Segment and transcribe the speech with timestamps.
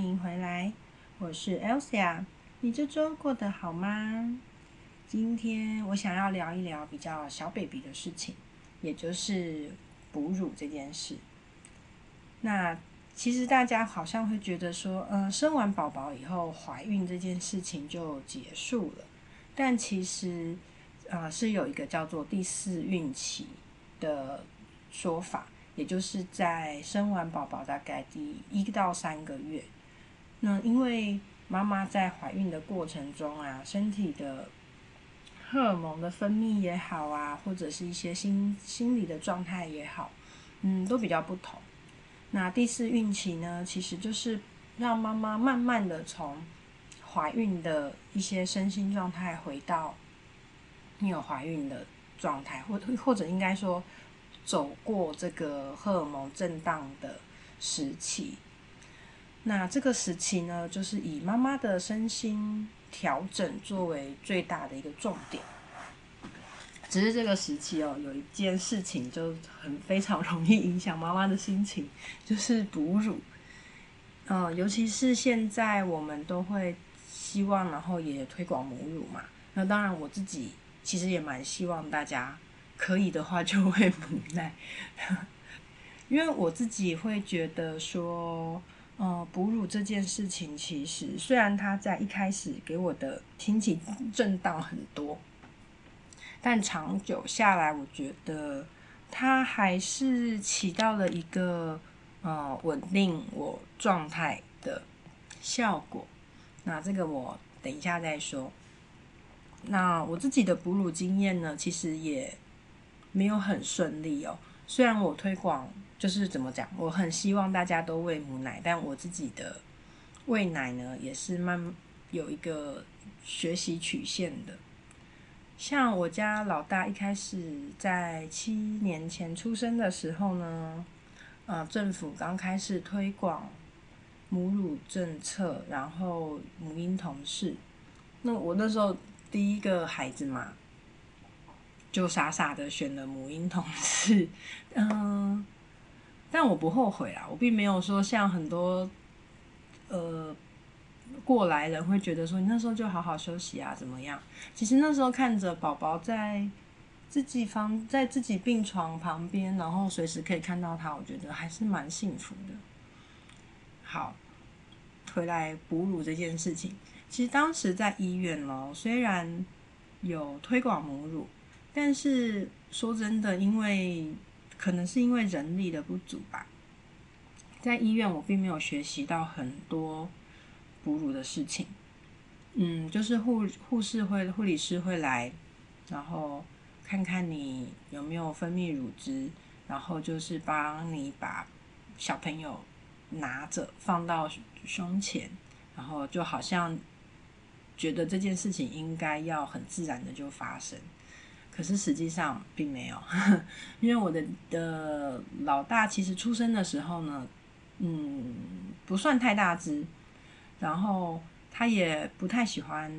[0.00, 0.72] 欢迎回来，
[1.18, 2.24] 我是 Elsa，
[2.62, 4.34] 你这周过得好吗？
[5.06, 8.34] 今天我想要聊一聊比较小 baby 的事情，
[8.80, 9.70] 也就是
[10.10, 11.18] 哺乳这件事。
[12.40, 12.74] 那
[13.14, 19.04] 其实大家好像会觉得说，嗯，生完宝宝以后怀孕这件事情就结束了，
[19.54, 20.56] 但其实
[21.10, 23.48] 啊是有一个叫做第四孕期
[24.00, 24.42] 的
[24.90, 29.62] 说法，也就是在生完宝宝大概第一到三个月，
[30.40, 34.48] 那因为妈妈在怀孕的过程中啊，身体的
[35.50, 40.10] 荷尔蒙的分泌也好啊，或者是一些心心理的状态也好，
[40.62, 41.58] 嗯，都比较不同。
[42.30, 44.40] 那第四孕期呢，其实就是
[44.78, 46.36] 让妈妈慢慢的从
[47.06, 49.94] 怀孕的一些身心状态回到
[51.00, 51.84] 你有怀孕的
[52.18, 53.82] 状态，或或者应该说
[54.44, 57.18] 走过这个荷尔蒙震荡的
[57.58, 58.36] 时期。
[59.44, 62.68] 那这个时期呢，就是以妈妈的身心。
[62.92, 65.40] 调整作为最大的一个重点，
[66.88, 71.88] 只是这个时期哦，有一件事情就很非常容易影响妈妈的心情，
[72.24, 73.20] 就是哺乳。
[74.26, 76.74] 嗯，尤其是现在我们都会
[77.08, 79.22] 希望，然后也推广母乳嘛。
[79.54, 80.50] 那当然，我自己
[80.82, 82.36] 其实也蛮希望大家
[82.76, 84.52] 可以的话就会母奶，
[86.10, 88.60] 因为我自己会觉得说。
[89.00, 93.80] 呃，哺乳这件事情，其实虽然它在一开始给我的心情
[94.12, 95.18] 震荡很多，
[96.42, 98.66] 但长久下来，我觉得
[99.10, 101.80] 它还是起到了一个
[102.20, 104.82] 呃稳定我状态的
[105.40, 106.06] 效果。
[106.64, 108.52] 那这个我等一下再说。
[109.62, 112.36] 那我自己的哺乳经验呢，其实也
[113.12, 114.38] 没有很顺利哦。
[114.66, 115.72] 虽然我推广。
[116.00, 119.60] 就是怎么讲，我很希望大家都喂母奶，但我自己的
[120.24, 121.74] 喂奶呢，也是慢
[122.10, 122.82] 有一个
[123.22, 124.56] 学习曲线的。
[125.58, 130.86] 像我家老大一开始在七年前出生的时候呢，
[131.44, 133.50] 呃，政府刚开始推广
[134.30, 137.54] 母乳政策，然后母婴同事，
[138.22, 138.96] 那我那时候
[139.30, 140.54] 第一个孩子嘛，
[141.92, 144.26] 就傻傻的选了母婴同事，
[144.72, 145.44] 嗯。
[146.30, 148.88] 但我不后悔啊，我并没有说像很多
[149.88, 150.34] 呃
[151.24, 154.20] 过来人会觉得说你那时候就好好休息啊，怎么样？
[154.54, 156.46] 其实那时候看着宝宝在
[157.08, 162.54] 自己房在自己病床旁边，然后随时可以看到他，我觉得还是蛮幸福的。
[163.82, 164.14] 好，
[165.12, 166.72] 回来哺乳这件事情，
[167.08, 169.44] 其实当时在医院哦，虽然
[170.02, 171.26] 有推广母乳，
[171.74, 174.06] 但是说真的，因为
[174.60, 176.46] 可能是因为人力的不足吧，
[177.62, 180.06] 在医院我并没有学习到很多
[180.84, 181.66] 哺乳的事情。
[182.52, 185.32] 嗯，就是护护士会、护理师会来，
[185.88, 186.44] 然后
[186.84, 189.30] 看看你有没有分泌乳汁，
[189.66, 191.46] 然后就是帮你把
[191.96, 192.62] 小朋友
[193.08, 194.30] 拿着放到
[194.66, 195.30] 胸前，
[195.74, 196.78] 然后就好像
[197.78, 200.78] 觉得这件事情应该要很自然的就发生。
[201.54, 202.96] 可是实际上并没有，
[203.80, 207.26] 因为我的的老大其实出生的时候呢，
[207.78, 208.34] 嗯，
[208.86, 209.84] 不算太大只，
[210.58, 212.90] 然后他也不太喜欢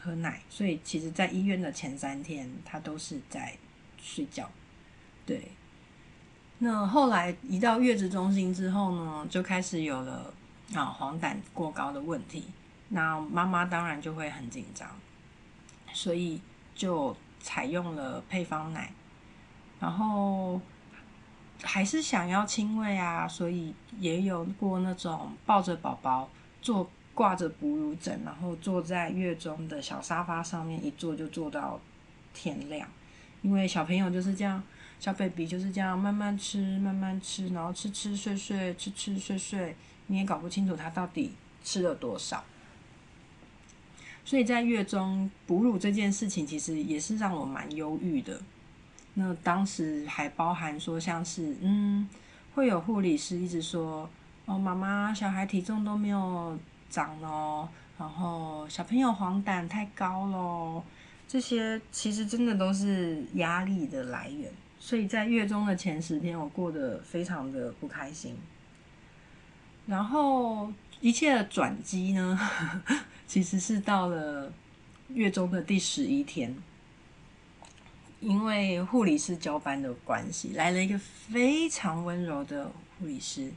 [0.00, 3.56] 喝奶，所以其实在医院的前三天他都是在
[4.00, 4.48] 睡觉。
[5.26, 5.48] 对，
[6.58, 10.32] 那后来移到月子中心之后呢，就开始有了
[10.74, 12.44] 啊黄疸过高的问题，
[12.90, 14.88] 那妈妈当然就会很紧张，
[15.92, 16.40] 所以
[16.76, 17.16] 就。
[17.44, 18.90] 采用了配方奶，
[19.78, 20.58] 然后
[21.62, 26.30] 还是想要亲喂啊，所以也有过那种抱着宝宝
[26.62, 31.78] 坐挂着哺乳枕，然后坐在月中的小沙发上面一坐就坐到
[32.32, 32.88] 天亮，
[33.42, 34.62] 因为小朋友就是这样，
[34.98, 39.76] 小 baby 就是这样慢慢吃慢慢吃，然后吃吃睡睡吃吃睡睡，
[40.06, 42.42] 你也搞不清楚他到底吃了多少。
[44.24, 48.40] 所以在月中哺乳这件事情，其实也是让我蛮忧郁的。
[49.14, 52.08] 那当时还包含说，像是嗯，
[52.54, 54.08] 会有护理师一直说，
[54.46, 56.58] 哦，妈妈，小孩体重都没有
[56.90, 57.68] 长哦，
[57.98, 60.82] 然后小朋友黄疸太高咯，
[61.28, 64.50] 这些其实真的都是压力的来源。
[64.80, 68.36] 所以在月中的前十天，我过得非常的不开心。
[69.86, 72.38] 然后一切的转机呢？
[73.34, 74.52] 其实是到了
[75.08, 76.54] 月中的第十一天，
[78.20, 83.50] 因为护理师交班的关系，来了一个非常温柔的护理师，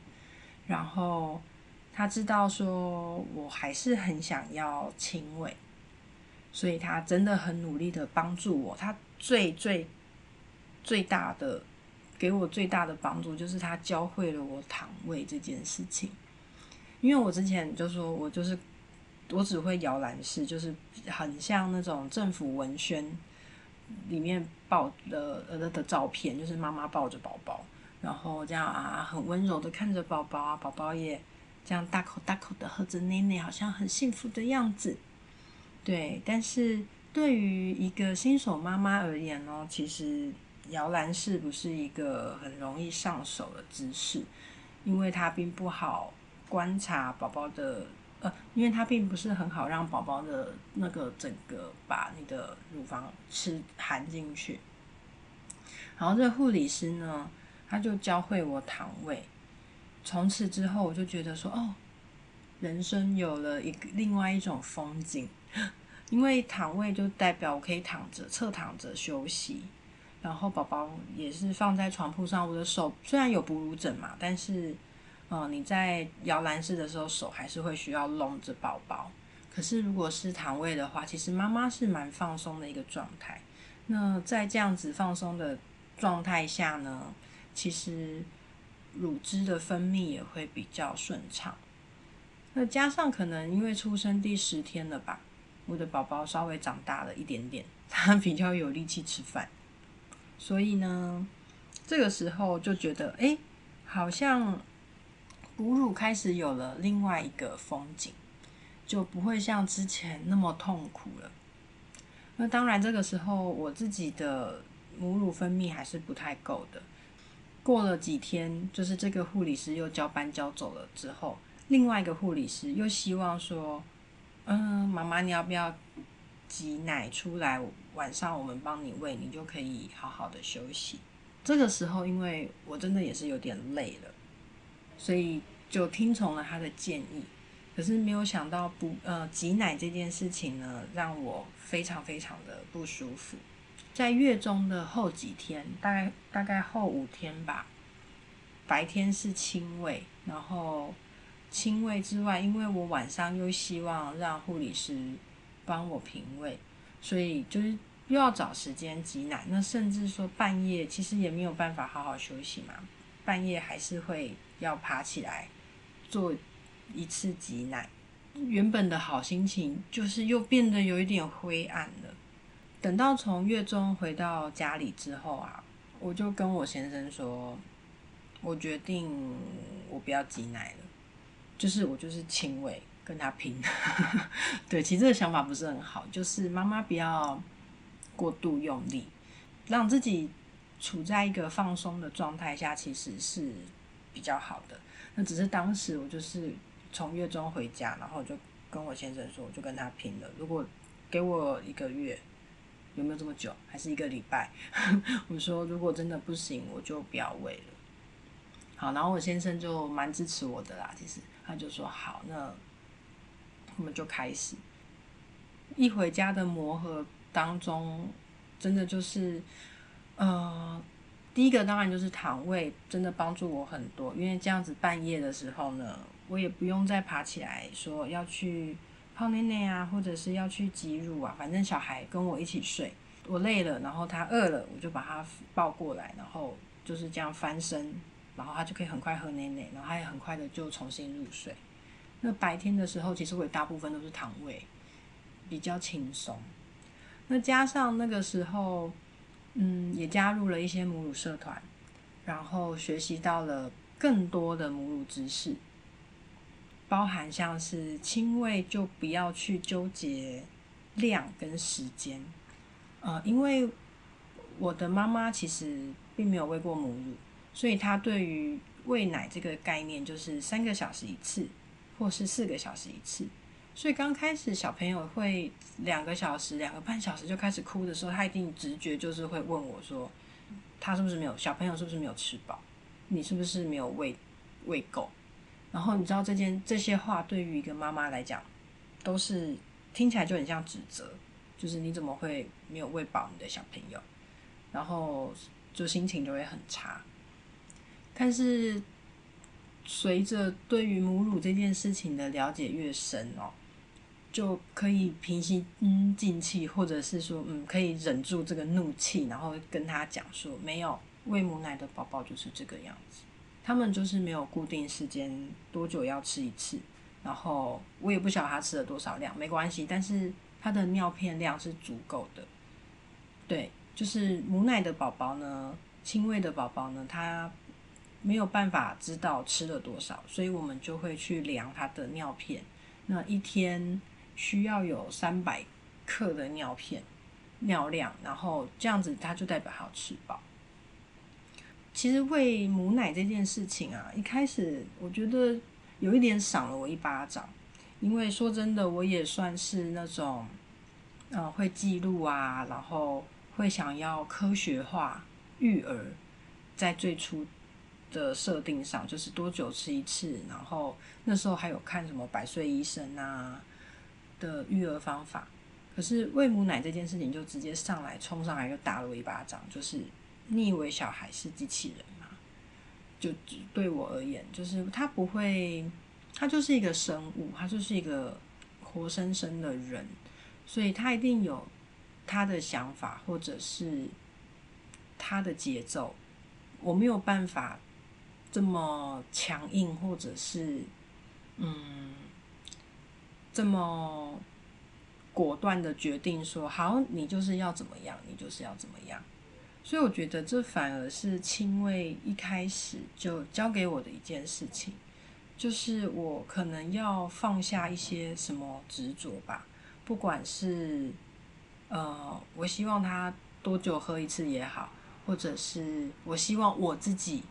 [0.66, 1.40] 然后
[1.94, 5.56] 他知道说我还是很想要亲喂，
[6.52, 8.76] 所以他真的很努力的帮助我。
[8.76, 9.86] 他最最
[10.84, 11.62] 最大的
[12.18, 16.10] 给我最大的帮助，就是他教会了我躺位这件事情。
[17.00, 18.58] 因为我之前就说我就是。
[19.32, 20.74] 我只会摇篮式，就是
[21.08, 23.06] 很像那种政府文宣
[24.08, 27.62] 里面抱的呃的照片，就是妈妈抱着宝宝，
[28.02, 31.20] 然后这样啊很温柔的看着宝宝啊，宝宝也
[31.66, 34.96] 这样大口大口的喝着奶奶，好像很幸福的样子。
[35.84, 40.32] 对，但是对于一个新手妈妈而言呢，其实
[40.70, 44.24] 摇篮式不是一个很容易上手的姿势，
[44.86, 46.14] 因为它并不好
[46.48, 47.86] 观察宝宝的。
[48.54, 54.60] 因为它并不是很好让宝宝的那个整个把你的乳房吃含进去。
[55.98, 57.30] 然后这个护理师呢，
[57.70, 59.24] 他就教会我躺位。
[60.04, 61.74] 从此之后，我就觉得说，哦，
[62.60, 65.28] 人生有了一个另外一种风景。
[66.10, 69.64] 因为躺位就代表我可以躺着、侧躺着休息，
[70.22, 72.48] 然后宝宝也是放在床铺上。
[72.48, 74.76] 我的手虽然有哺乳枕嘛，但是。
[75.30, 79.12] 嗯，你在摇篮式的时候，手还是会需要拢着宝宝。
[79.54, 83.42] 可是如果是躺位的话，其实妈妈是蛮放松的一个状态。
[83.88, 85.58] 那在这样子放松的
[85.98, 87.14] 状态下呢，
[87.54, 88.24] 其实
[88.94, 91.54] 乳汁的分泌也会比较顺畅。
[92.54, 95.20] 那加上可能因为出生第十天了吧，
[95.66, 99.50] 我的宝宝稍微长大了一点点， 他比较有力气吃饭，
[100.40, 101.28] 所以呢，
[101.86, 103.38] 这个时候就觉得，哎，
[103.86, 104.58] 好像。
[105.58, 108.14] 哺乳开始有了另外一个风景，
[108.86, 111.32] 就不会像之前那么痛苦了。
[112.36, 114.62] 那当然，这个时候我自己的
[115.00, 116.80] 母乳分泌还是不太够的。
[117.64, 121.38] 过了几天，就是这个护理师又交班交走了之后，
[121.70, 123.84] 另外一个护理师又希望说
[124.46, 125.76] ：“嗯，妈妈，你要不要
[126.48, 127.60] 挤奶出来？
[127.96, 131.00] 晚上我们帮你喂，你就可以好好的休息。”
[131.44, 134.14] 这个时候，因为我真的也是有点累了。
[134.98, 137.24] 所以就听从了他的建议，
[137.76, 143.38] 可是没有想到不呃挤奶这件事情呢，让我非常非常的不舒服。
[143.94, 147.66] 在月中的后几天，大概大概后五天吧，
[148.68, 150.94] 白天是亲喂，然后
[151.50, 154.96] 亲喂之外，因为我晚上又希望让护理师
[155.66, 156.60] 帮我平喂，
[157.02, 157.72] 所以就是
[158.08, 162.76] 又要找时间挤奶，那甚至说半夜其实也没有办法好好休息嘛，
[163.28, 164.36] 半夜还是会。
[164.60, 165.48] 要爬起来
[166.10, 166.34] 做
[166.92, 167.88] 一次挤奶，
[168.48, 172.12] 原本的好心情就是又变得有一点灰暗了。
[172.82, 175.64] 等到从月中回到家里之后啊，
[176.00, 177.56] 我就跟我先生说，
[178.42, 179.08] 我决定
[179.92, 180.86] 我不要挤奶了，
[181.56, 183.62] 就是我就是亲喂跟他拼。
[184.68, 187.40] 对，其实这个想法不是很好，就是妈妈不要
[188.16, 189.06] 过度用力，
[189.68, 190.32] 让自己
[190.80, 193.52] 处在一个放松的状态下，其实是。
[194.14, 194.76] 比较好的，
[195.14, 196.52] 那只是当时我就是
[196.92, 198.36] 从月中回家，然后就
[198.72, 200.28] 跟我先生说，我就跟他拼了。
[200.40, 200.66] 如果
[201.12, 202.20] 给我一个月，
[202.96, 203.56] 有没有这么久？
[203.68, 204.50] 还是一个礼拜？
[205.30, 207.74] 我说如果真的不行，我就不要喂了。
[208.76, 210.92] 好，然后我先生就蛮支持我的啦。
[210.98, 212.52] 其实他就说好，那
[213.76, 214.56] 我们就开始。
[215.76, 218.10] 一回家的磨合当中，
[218.60, 219.40] 真的就是
[220.18, 220.82] 呃。
[221.34, 228.76] 第一个当然就是躺位，真的帮助我很多，因为这样子半夜的时候呢，我也不用再爬起来说要去
[229.16, 232.92] 泡奶奶啊，或者是要去挤乳啊，反正小孩跟我一起睡，
[233.28, 237.94] 我累了，然后他饿了，我就把他抱过来，然后就是这样翻身，
[238.36, 241.54] 然后他就可以很快喝奶奶，然后他也很快的就重新入睡。
[242.22, 244.64] 那白天的时候，其实我也大部分都是躺位，
[245.48, 246.36] 比较轻松。
[247.28, 248.92] 那加上那个时候，
[249.60, 251.60] 嗯，也加入了一些母乳社团，
[252.26, 255.56] 然后学习到了更多的母乳知识，
[256.88, 260.44] 包含像是亲喂就不要去纠结
[260.94, 262.24] 量跟时间，
[263.02, 263.68] 呃，因为
[264.60, 267.16] 我的妈妈其实并没有喂过母乳，
[267.52, 271.48] 所以她对于喂奶这个概念就是三个小时一次，
[271.98, 273.26] 或是四个小时一次。
[273.78, 275.52] 所以刚开始小朋友会
[275.84, 280.12] 两个小时、两个半小时就开始哭的时候，他一定直觉就是会问我说
[280.82, 282.60] ：“他是不是没有小朋友是不是没有吃饱？
[283.10, 284.16] 你是不是没有喂
[284.66, 285.08] 喂够？”
[285.72, 288.42] 然后你知道这件这些话对于一个妈妈来讲，
[289.04, 289.56] 都是
[289.94, 291.14] 听起来就很像指责，
[291.56, 294.02] 就是你怎么会没有喂饱你的小朋友？
[294.72, 295.32] 然后
[295.72, 297.00] 就心情就会很差。
[298.16, 298.82] 但是
[299.86, 303.54] 随着对于母乳这件事情的了解越深哦。
[304.32, 313.22] 就可以平息嗯静气，或者是说嗯可以忍住这个怒气，然后跟他讲说没有喂母奶的宝宝就是这个样子，
[313.64, 316.78] 他们就是没有固定时间多久要吃一次，
[317.24, 320.32] 然后我也不晓得他吃了多少量，没关系，但是
[320.62, 322.44] 他的尿片量是足够的。
[323.48, 327.50] 对，就是母奶的宝宝呢，亲喂的宝宝呢，他
[328.22, 332.62] 没有办法知道吃了多少，所以我们就会去量他的尿片，
[333.08, 334.00] 那一天。
[334.38, 335.62] 需要有三百
[336.06, 337.04] 克的尿片
[337.60, 340.40] 尿量，然后这样子它就代表它吃饱。
[341.94, 345.60] 其实喂母奶这件事情啊，一开始我觉得
[346.00, 347.50] 有一点赏了我一巴掌，
[348.00, 350.48] 因为说真的，我也算是那种，
[351.32, 353.26] 呃，会记录啊，然后
[353.56, 355.26] 会想要科学化
[355.58, 356.06] 育儿，
[356.76, 357.44] 在最初
[358.12, 363.60] 的设定上，就是多久吃一次，然后那时候还有看什么百岁医生啊。
[364.40, 365.48] 的育儿方法，
[365.96, 370.02] 可是喂母奶这件事情就直接上来冲上来就打了我一巴掌，就是
[370.48, 372.28] 你以为小孩是机器人吗？
[373.20, 373.32] 就
[373.74, 375.90] 对我而言，就是他不会，
[376.36, 378.38] 他就是一个生物，他就是一个
[378.84, 380.06] 活生生的人，
[380.66, 381.68] 所以他一定有
[382.26, 384.08] 他的想法或者是
[385.18, 386.14] 他的节奏，
[386.82, 387.80] 我没有办法
[388.52, 390.82] 这么强硬，或者是
[391.58, 392.14] 嗯。
[393.58, 394.40] 这么
[395.34, 399.20] 果断的决定说好，你就是要怎么样，你就是要怎么样。
[399.84, 404.94] 所以我觉得这反而是亲卫一开始就教给我的一件事情，
[405.58, 409.66] 就是我可能要放下一些什么执着吧。
[410.06, 411.10] 不管是
[411.90, 413.34] 呃，我希望他
[413.64, 414.88] 多久喝一次也好，
[415.26, 417.42] 或者是我希望我自己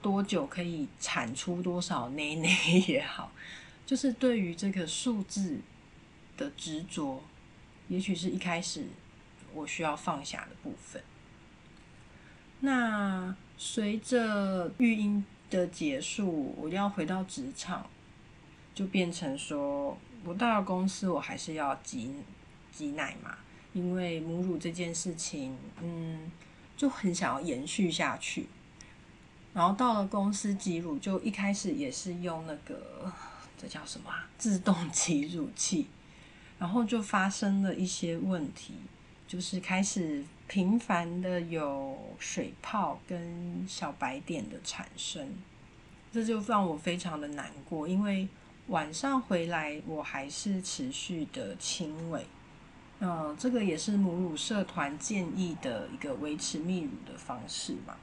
[0.00, 2.48] 多久可以产出多少奶奶
[2.88, 3.30] 也好。
[3.86, 5.58] 就是对于这个数字
[6.38, 7.22] 的执着，
[7.88, 8.86] 也许是一开始
[9.52, 11.02] 我需要放下的部分。
[12.60, 17.86] 那随着育婴的结束，我要回到职场，
[18.74, 22.10] 就变成说，我到了公司，我还是要挤
[22.72, 23.36] 挤奶嘛，
[23.74, 26.32] 因为母乳这件事情，嗯，
[26.74, 28.46] 就很想要延续下去。
[29.52, 33.12] 然后到了公司挤乳，就一开始也是用那个。
[33.64, 34.10] 这叫什么？
[34.36, 35.86] 自动挤乳器，
[36.58, 38.74] 然后就发生了一些问题，
[39.26, 45.26] 就是开始频繁的有水泡跟小白点的产生，
[46.12, 47.88] 这就让我非常的难过。
[47.88, 48.28] 因为
[48.66, 52.26] 晚上回来，我还是持续的亲喂，
[53.00, 57.96] 嗯，这个也是母乳社团建议的一个维持泌乳的方式嘛。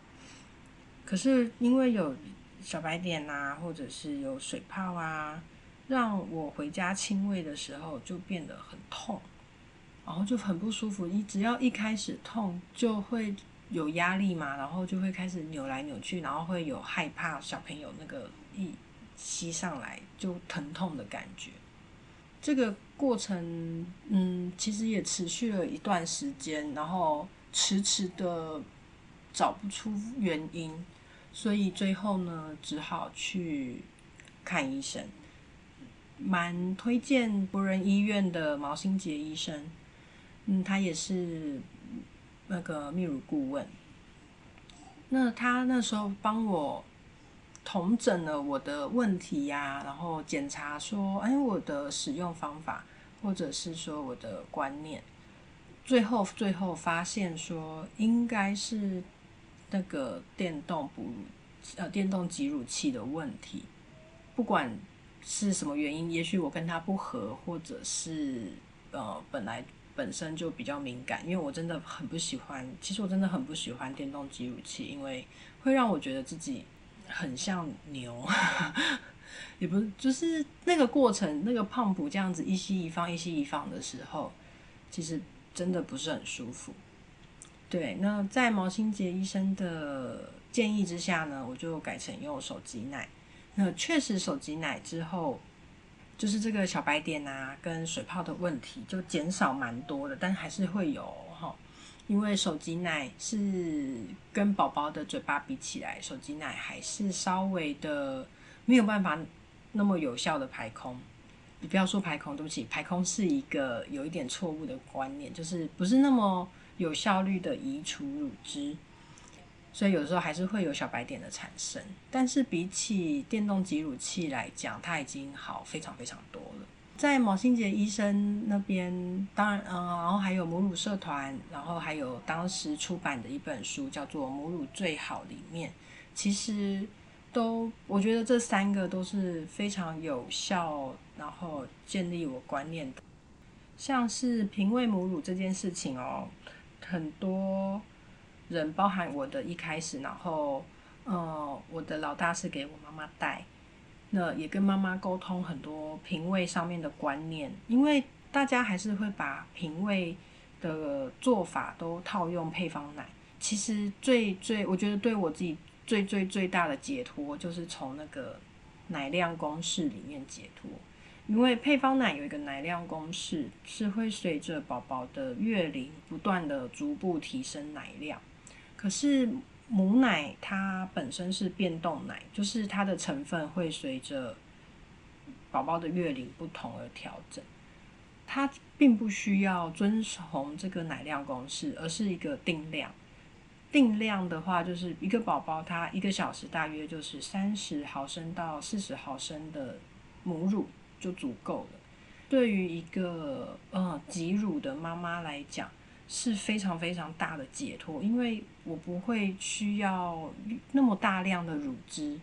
[1.06, 2.16] 可是因为有
[2.64, 5.42] 小白点啊，或者是有水泡啊，
[5.92, 9.22] 让我回家亲喂的时候就变得很痛，
[10.06, 11.06] 然后就很不舒服。
[11.06, 13.36] 你只要一开始痛，就会
[13.70, 18.74] 有压力嘛，然后就会开始扭来扭去，然后会有害怕小朋友那个一
[19.18, 21.52] 吸上来就疼痛的感觉。
[22.42, 28.62] 这个过程，嗯，其实也持续了一段时间，然后迟迟的
[29.34, 30.74] 找不出原因。
[31.34, 33.82] 所以最后呢，只好去
[34.46, 35.06] 看医生，
[36.24, 39.70] 蛮推荐博仁医院的毛新杰医生。
[40.46, 41.60] 嗯，他也是
[42.48, 43.66] 那个泌乳顾问。
[45.10, 46.84] 那他那时候帮我
[47.64, 52.84] 统整了我的问题呀，然后检查说，哎，我的使用方法，
[53.22, 55.04] 或者是说我的观念，
[55.84, 59.04] 最后最后发现说，应该是。
[59.74, 61.14] 那个电动哺乳
[61.78, 63.64] 呃电动挤乳器的问题，
[64.36, 64.70] 不管
[65.24, 68.52] 是什么原因，也许我跟他不合，或者是
[68.92, 69.64] 呃本来
[69.96, 75.26] 本身就比较敏感，因为我真的很不喜欢，其实我真的很不喜欢电动挤乳器，因为
[75.64, 76.66] 会让我觉得自己
[77.08, 78.28] 很像牛，
[79.60, 84.32] 也不是就是那个过程，那个胖脯这样子一吸一放一吸一放的时候，
[84.90, 85.22] 其实
[85.54, 86.74] 真的不是很舒服。
[87.70, 93.08] 对，那在毛新杰医生的建议之下呢，我就改成用手挤奶。
[93.56, 95.40] 那确实手挤奶之后，
[96.18, 101.04] 就是这个小白点啊跟水泡的问题就减少蛮多的，但还是会有
[101.40, 101.56] 哈。
[102.08, 103.96] 因为手挤奶是
[104.34, 108.28] 跟宝宝的嘴巴比起来，手挤奶还是稍微的
[108.66, 109.18] 没有办法
[109.72, 110.98] 那么有效的排空。
[111.60, 116.50] 你不要说排空，对不起，排空是一个有一点错误的观念，就是不是那么。
[116.78, 118.76] 有效率的移除乳汁，
[119.74, 121.82] 所以有时候还是会有小白点的产生。
[122.10, 126.68] 但是比起电动挤乳器来讲，它已经好非常非常多了。
[126.98, 135.72] 在毛新杰医生那边，当然，嗯，然后还有母乳社团，然后还有当时出版的一本书叫做《母乳最好》里面，
[136.14, 136.88] 其实
[137.34, 143.02] 都我觉得这三个都是非常有效，然后建立我观念的，
[143.78, 146.28] 像是平喂母乳这件事情哦。
[146.86, 147.82] 很多
[148.52, 150.64] 人，包含我的一开始，然后，
[151.06, 153.44] 呃，我的老大是给我妈妈带，
[154.10, 160.16] 那也跟妈妈沟通很多品味上面的观念，因为大家还是会把品味
[160.62, 163.08] 的做法都套用配方奶。
[163.40, 168.38] 其实最最，我觉得对我自己最最最大的解脱，就是从那个
[168.90, 170.70] 奶量公式里面解脱。
[171.28, 178.20] 因为配方奶有一个奶量公式，是会随着宝宝的月龄不断的逐步提升奶量。
[178.82, 179.30] 可是
[179.68, 184.36] 母奶它本身是变动奶，就是它的成分会随着
[185.52, 187.44] 宝宝的月龄不同而调整。
[188.26, 192.92] 它并不需要遵从这个奶量公式，而是一个定量。
[193.72, 199.78] 定量的话，就是一个宝宝他一个小时大约就是三十毫升到四十毫升的
[200.24, 200.68] 母乳。
[201.02, 201.80] 就足够了。
[202.30, 205.68] 对于一个呃挤乳的妈妈来讲，
[206.14, 210.30] 是非常非常大的解脱，因为我不会需要
[210.74, 212.20] 那么大量的乳汁，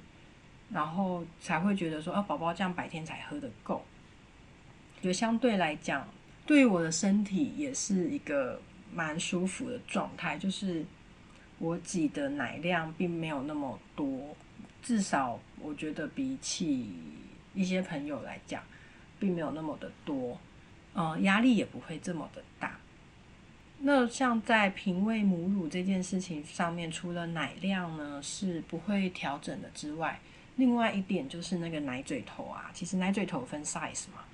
[0.70, 3.82] 然后才会觉得说，啊，宝宝这样白天才喝得够。
[5.00, 6.06] 就相对来讲，
[6.44, 8.60] 对于我的身体也是一个
[8.92, 10.84] 蛮舒服的状态，就是
[11.58, 14.36] 我挤的奶量并没有那么多，
[14.82, 16.90] 至少我觉得比起。
[17.54, 18.62] 一些朋友来讲，
[19.18, 20.38] 并没有那么的多，
[20.92, 22.78] 呃，压力也不会这么的大。
[23.80, 30.20] 那像在平喂母乳这件事情上面，除了奶量呢是不会调整的之外，
[30.56, 34.24] 另外一点就是那个奶嘴头啊，其实奶嘴头分 size 嘛，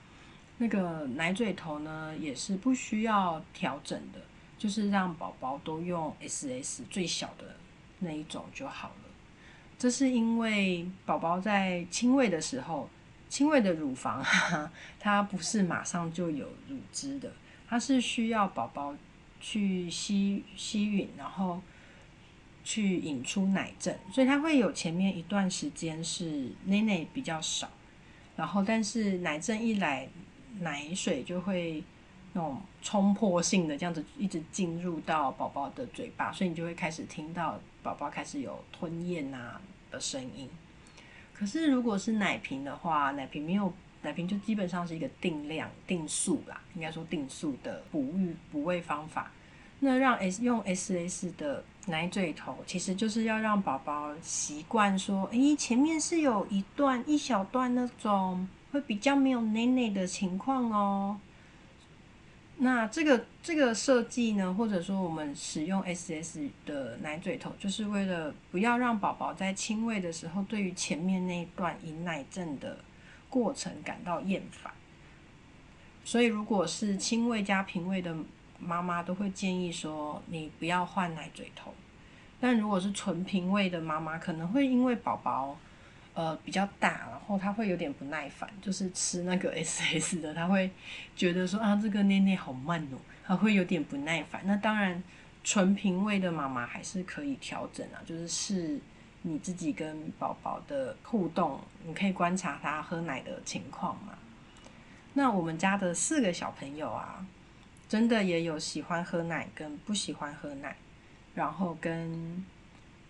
[0.58, 4.20] 那个奶嘴头呢也是不需要调整的，
[4.56, 7.56] 就是让宝宝都用 SS 最小的
[7.98, 8.94] 那一种就好了。
[9.78, 12.88] 这是因为宝宝在亲喂的时候。
[13.26, 14.24] 亲喂的乳房，
[15.00, 17.32] 它不是马上就有乳汁的，
[17.66, 18.94] 它是需要宝宝
[19.46, 21.60] 去吸吸吮，然后
[22.64, 27.68] 去引出奶阵，所以它会有前面一段时间是奶奶比较少，
[28.36, 30.08] 然后但是奶阵一来，
[30.60, 31.84] 奶水就会
[32.32, 40.48] 那种冲破性的这样子一直进入到宝宝的嘴巴，所以你就会开始听到宝宝开始有吞咽啊的声音。
[41.34, 43.70] 可是，如果是奶瓶的话，奶瓶没有
[44.04, 49.32] 奶瓶就基本上是一个定量定速啦，应该说定速的哺育哺喂方法。
[49.80, 61.18] 那让 S 用 SS 的奶嘴头，其实就是要让宝宝习惯说，诶，前面是有一段一小段那种会比较没有奶奶的情况哦。
[62.56, 72.78] 那这个这个设计呢，或者说我们使用 S S 的奶嘴头，就是为了不要让宝宝在亲喂的时候，对于前面那一段饮奶症的
[73.34, 74.72] 过程感到厌烦。
[76.04, 78.14] 所以，如果是亲喂加平喂的
[78.60, 81.74] 妈妈，都会建议说，你不要换奶嘴头。
[82.40, 85.58] 但如果是纯平喂的妈妈，可能会因为宝宝。
[86.16, 90.70] 呃，比较大，然后他会有点不耐烦，就是吃那个 S S 的，他会
[91.16, 94.40] 觉得说啊，这个捏捏好慢哦，他会有点不耐烦。
[94.44, 95.02] 那当然，
[95.42, 98.80] 纯平喂的妈妈还是可以调整啊，就是是
[99.26, 104.12] 你自己跟宝宝的互动，你可以观察他喝奶的情况嘛。
[105.14, 107.26] 那我们家的四个小朋友啊，
[107.88, 110.76] 真的也有喜欢喝奶跟不喜欢喝奶，
[111.34, 112.44] 然后跟。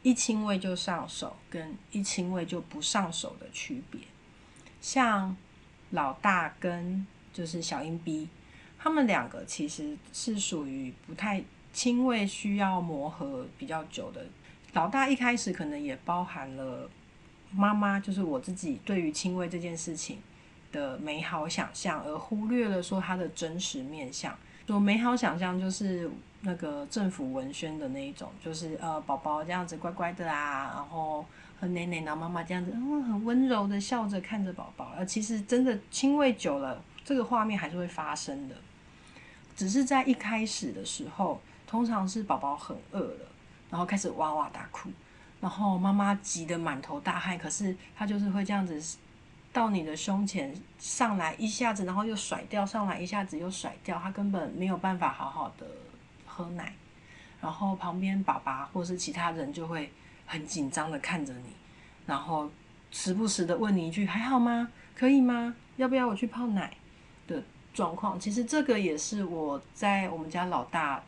[0.05, 4.03] 一亲喂就上手，跟一亲喂就不上手的区别。
[4.79, 5.35] 像
[5.93, 8.29] 老大跟就是小英 B，
[8.79, 14.27] 他们两个其实是属于不太亲喂，需要磨合比较久的。
[14.75, 16.89] 老大一开始可能也包含了
[17.53, 20.19] 妈妈，就是我自己对于亲喂这件事情
[20.73, 24.37] 的美好想象，而忽略了说它的真实面相。
[24.67, 26.11] 说美好想象就是
[26.41, 31.25] 那个政府文宣的那一种，就是呃宝宝这样子乖乖的啊，然后
[31.61, 34.93] 和奶奶、然后妈妈这样子，嗯，很温柔的笑着看着宝宝。
[34.97, 38.55] 而其实真的亲喂久了，这个画面还是会发生的。
[39.55, 43.27] 只是在一开始的时候，通常是宝宝很饿了，
[43.75, 44.89] 然后开始哇哇大哭，
[45.41, 48.81] 然后妈妈急得满头大汗，可是他就是会这样子。
[49.53, 55.67] 到你的胸前上来一下子，然后又甩掉，上来一下子又甩掉，他根本没有办法好好的
[56.27, 56.73] 喝奶。
[57.41, 59.93] 然后旁边爸爸或是其他人就会
[60.25, 61.55] 很紧张的看着你，
[62.07, 62.49] 然后
[62.93, 64.69] 时不时的问你一句：“还好吗？
[64.97, 65.55] 可以吗？
[65.77, 66.73] 要不要我去泡奶？”
[67.27, 71.01] 的状况，其实这个也是我在我们家老大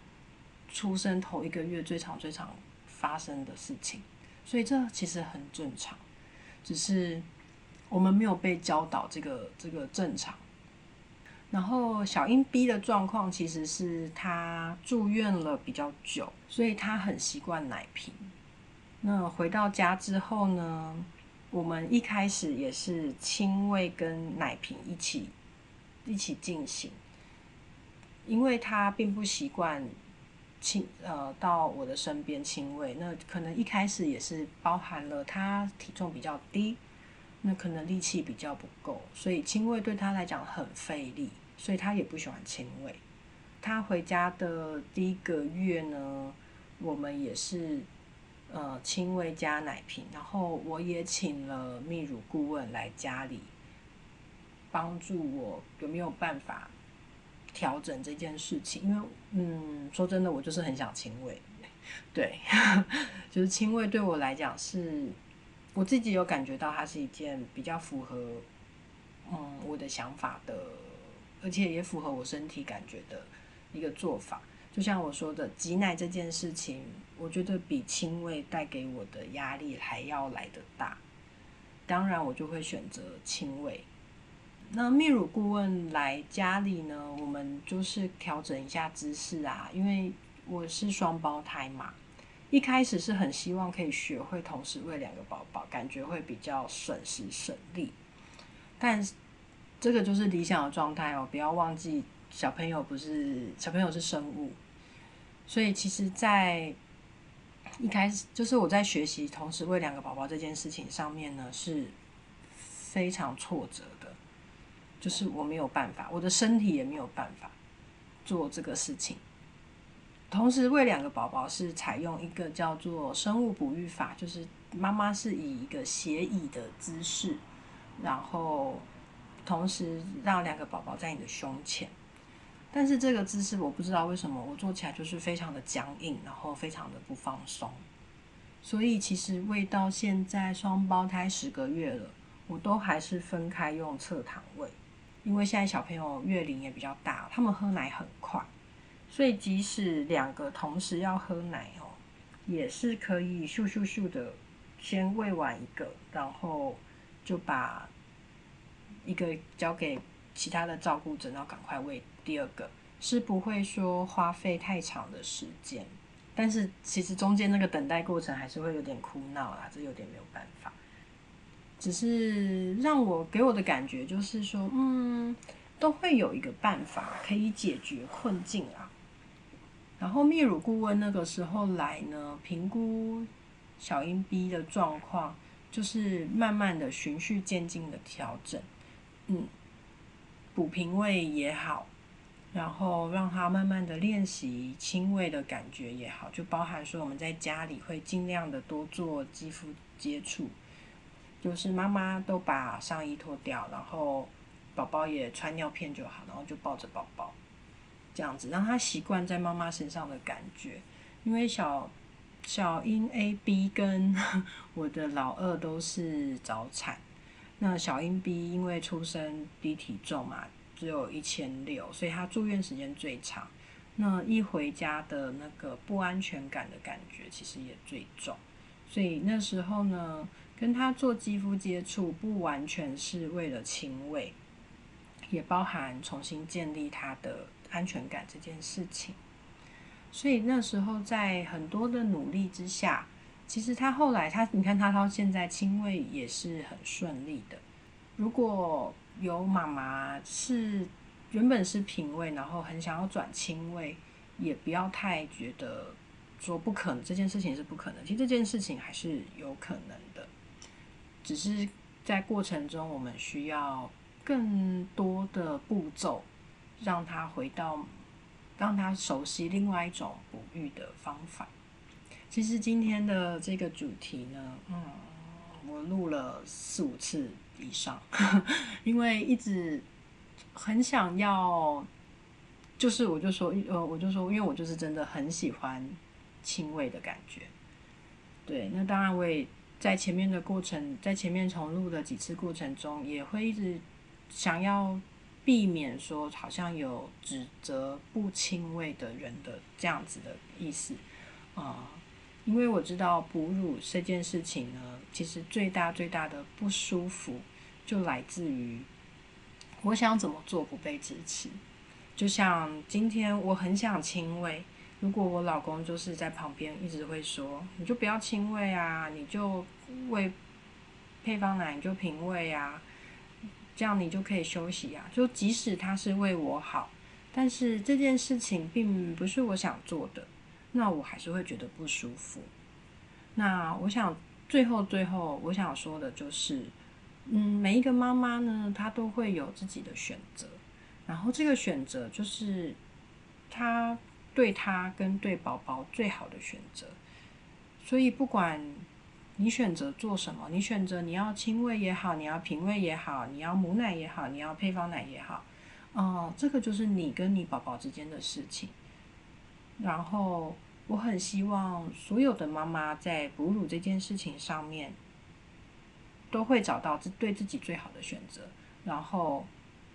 [0.73, 2.55] 出生头一个月最常最常
[2.87, 4.03] 发生的事情，
[4.45, 5.97] 所以这其实很正常，
[6.65, 7.23] 只是。
[7.89, 10.35] 我们没有被教导这个这个正常。
[11.53, 18.13] 然后小英 B 的状况其实是他住院了比较久，所以他很习惯奶瓶。
[19.03, 20.97] 那回到家之后呢，
[21.53, 25.29] 我们一开始也是亲喂跟奶瓶一起
[26.05, 26.91] 一起进行，
[28.27, 29.89] 因为他并不习惯
[30.67, 36.77] 亲呃到我的身边亲喂，那可能一开始也是包含了他体重比较低。
[37.43, 42.93] 那可能力气比较不够，所以亲喂对他来讲很费力，所以他也不喜欢亲喂。
[43.63, 46.33] 他回家的第一个月呢，
[46.81, 47.81] 我们也是
[48.53, 53.39] 呃亲喂加奶瓶，然后我也请了泌乳顾问来家里
[54.73, 56.69] 帮助我有没有办法
[57.57, 58.83] 调整这件事情。
[58.83, 61.41] 因为嗯，说真的，我就是很想亲喂，
[62.13, 62.39] 对，
[63.33, 65.09] 就是亲喂对我来讲是。
[65.73, 68.17] 我自己有感觉到，它是一件比较符合，
[69.31, 70.57] 嗯，我的想法的，
[71.43, 73.23] 而且也符合我身体感觉的
[73.75, 74.41] 一个做法。
[74.75, 76.83] 就像我说的，挤奶这件事情，
[77.19, 80.97] 我觉得比亲喂带给我的压力还要来得大。
[81.87, 83.85] 当然，我就会选择亲喂。
[84.73, 90.13] 那泌乳顾问来家里呢，我们就是调整一下姿势啊，因为
[90.47, 91.95] 我是双胞胎嘛。
[92.51, 97.93] 一开始是很希望可以学会同时喂两个宝宝，感觉会比较省时省力。
[98.79, 99.05] 但
[99.81, 104.53] 这个就是理想的状态哦，不要忘记小朋友不是小朋友是生物，
[105.47, 106.73] 所以其实，在
[107.79, 111.87] 一开始就是我在学习同时喂两个宝宝这件事情上面呢，是
[112.57, 113.83] 非常挫折，
[115.01, 117.51] 就是我没有办法，我的身体也没有办法
[118.25, 119.17] 做这个事情。
[120.29, 127.37] 同时喂两个宝宝是采用一个叫做生物哺育法，就是妈妈是以一个斜倚的姿势，
[128.03, 128.81] 然后
[129.45, 131.89] 同时让两个宝宝在你的胸前。
[132.73, 137.71] 但是这个姿势我不知道为什么我做起来就是非常的僵硬，然后非常的不放松。
[138.61, 142.11] 所以其实喂到现在双胞胎十个月了，
[142.49, 144.69] 我都还是分开用侧躺喂，
[145.27, 148.41] 因为现在小朋友月龄也比较大，他们喝奶很快。
[149.11, 151.91] 所以，即使两个同时要喝奶哦，
[152.47, 154.33] 也是可以咻咻咻的
[154.81, 156.79] 先喂完一个，然后
[157.25, 157.89] 就把
[159.05, 159.99] 一个交给
[160.33, 165.85] 其他的照顾者，然后赶快喂第二个，是不会说花费太长的时间。
[166.37, 170.73] 但是，其实中间那个等待过程还是会有点哭闹啦，这有点没有办法。
[171.79, 175.35] 只是让我给我的感觉就是说，嗯，
[175.79, 178.91] 都会有一个办法可以解决困境啊。
[179.99, 183.25] 然后泌乳顾问那个时候来呢，评估
[183.79, 185.35] 小英 B 的状况，
[185.71, 188.61] 就是慢慢的循序渐进的调整，
[189.27, 189.47] 嗯，
[190.55, 191.87] 补平位也好，
[192.53, 200.49] 然后让他慢慢的练习轻微的感觉也好，就包含说我们在家里会尽量的多做肌肤接触，
[201.43, 204.29] 就是妈妈都把上衣脱掉，然后
[204.75, 207.33] 宝宝也穿尿片就好，然后就抱着宝宝。
[208.15, 210.81] 这样子让他习惯在妈妈身上的感觉，
[211.25, 211.91] 因为小
[212.47, 214.17] 小英 A B 跟
[214.73, 216.99] 我的老二都是早产，
[217.59, 223.47] 那小英 B 因为出生低体重嘛，只有一千六，所以他住院时间最长。
[223.97, 228.37] 那一回家的那个不安全感的感觉其实也最重，
[228.91, 230.27] 所以那时候呢，
[230.59, 234.33] 跟他做肌肤接触不完全是为了亲喂，
[235.31, 239.15] 也包含重新建立他的安全感这件事情。
[240.11, 243.07] 所以那时候在很多的努力之下，
[243.47, 247.59] 其实他后来他，你看他到现在亲喂也是很顺利的。
[248.17, 250.87] 如果有妈妈是
[251.33, 253.95] 原本是平喂，然后很想要转亲喂，
[254.39, 255.93] 也不要太觉得
[256.41, 258.03] 说不可能，这件事情是不可能。
[258.07, 260.27] 其实这件事情还是有可能的，
[261.27, 261.69] 只是
[262.05, 263.91] 在过程中我们需要
[264.25, 266.23] 更多的步骤，
[266.83, 267.85] 让他回到
[268.57, 271.47] 让他熟悉另外一种哺育的方法。
[272.31, 274.83] 其实今天的这个主题呢，嗯，
[275.67, 277.29] 我录了四五次。
[277.59, 277.99] 以上，
[278.85, 279.83] 因为一直
[280.53, 281.83] 很想要，
[282.77, 285.83] 就是我就说，呃，我就说，因为我就是真的很喜欢
[286.43, 287.41] 亲喂的感觉。
[288.45, 289.47] 对，那当然我也
[289.79, 293.79] 在前面的过程，在前面重录的几次过程中，也会一直
[294.31, 294.99] 想要
[295.45, 300.95] 避免说，好像有指责不亲喂的人的这样子的意思
[301.55, 301.91] 啊。
[302.45, 307.41] 因为我知道哺乳这件事情呢，其实最大最大的不舒服
[307.85, 308.81] 就来自于
[309.83, 311.49] 我想怎么做不被支持。
[312.15, 314.63] 就像今天我很想亲喂，
[315.01, 319.65] 如果我老公就是在旁边一直会说：“你就不要亲喂啊，你就
[320.09, 320.33] 喂
[321.25, 322.81] 配方奶，你就平喂啊，
[323.77, 326.91] 这样你就可以休息啊。”就即使他是为我好，
[327.35, 330.27] 但是这件事情并不是我想做的。
[330.73, 332.41] 那我还是会觉得不舒服。
[333.35, 334.15] 那我想
[334.49, 336.67] 最后最后我想说的就是，
[337.31, 340.47] 嗯，每一个妈妈呢，她都会有自己的选择，
[341.07, 342.75] 然后这个选择就是
[343.51, 343.97] 她
[344.37, 346.87] 对他跟对宝宝最好的选择。
[347.85, 348.65] 所以不管
[349.37, 355.43] 你选择做什么，你选择你要亲喂也好，你要平喂也好，你要母奶也好，你要配方奶也好，
[355.95, 358.69] 哦，这个就是你跟你宝宝之间的事情。
[359.81, 360.55] 然后。
[360.89, 364.93] 我很希望所有的妈妈在哺乳这件事情上面，
[366.31, 368.43] 都会找到自对自己最好的选择。
[368.85, 369.45] 然后，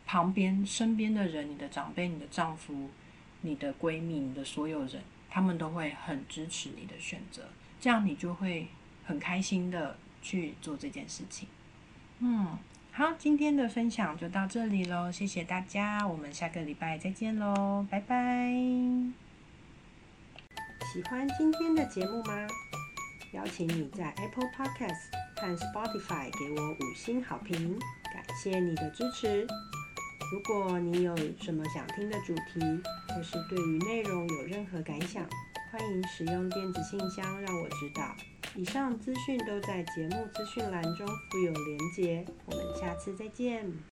[0.06, 2.90] 旁边身边的人，你的长辈、你的丈夫、
[3.42, 7.44] 你的闺蜜、你的所有人，他们都会很支持你的选择。
[7.80, 8.68] 这样你就会
[9.06, 11.48] 很开心的去做这件事情。
[12.20, 12.58] 嗯，
[12.92, 18.54] 好，今天的分享就到这里喽，谢谢大家，我们下个礼拜再见喽，拜拜。
[20.94, 22.48] 喜欢今天的节目吗？
[23.34, 27.80] 邀请你在 Apple Podcast 和 Spotify 给我五星好评，
[28.14, 29.48] 感谢你的支持。
[30.32, 32.62] 如果你有什么想听的主题，
[33.10, 35.26] 或是对于内容有任何感想，
[35.70, 38.16] 欢迎使用电子信箱让我知道。
[38.56, 42.26] 以上资讯都在节目资讯栏中附有连结。
[42.46, 43.91] 我们下次再见。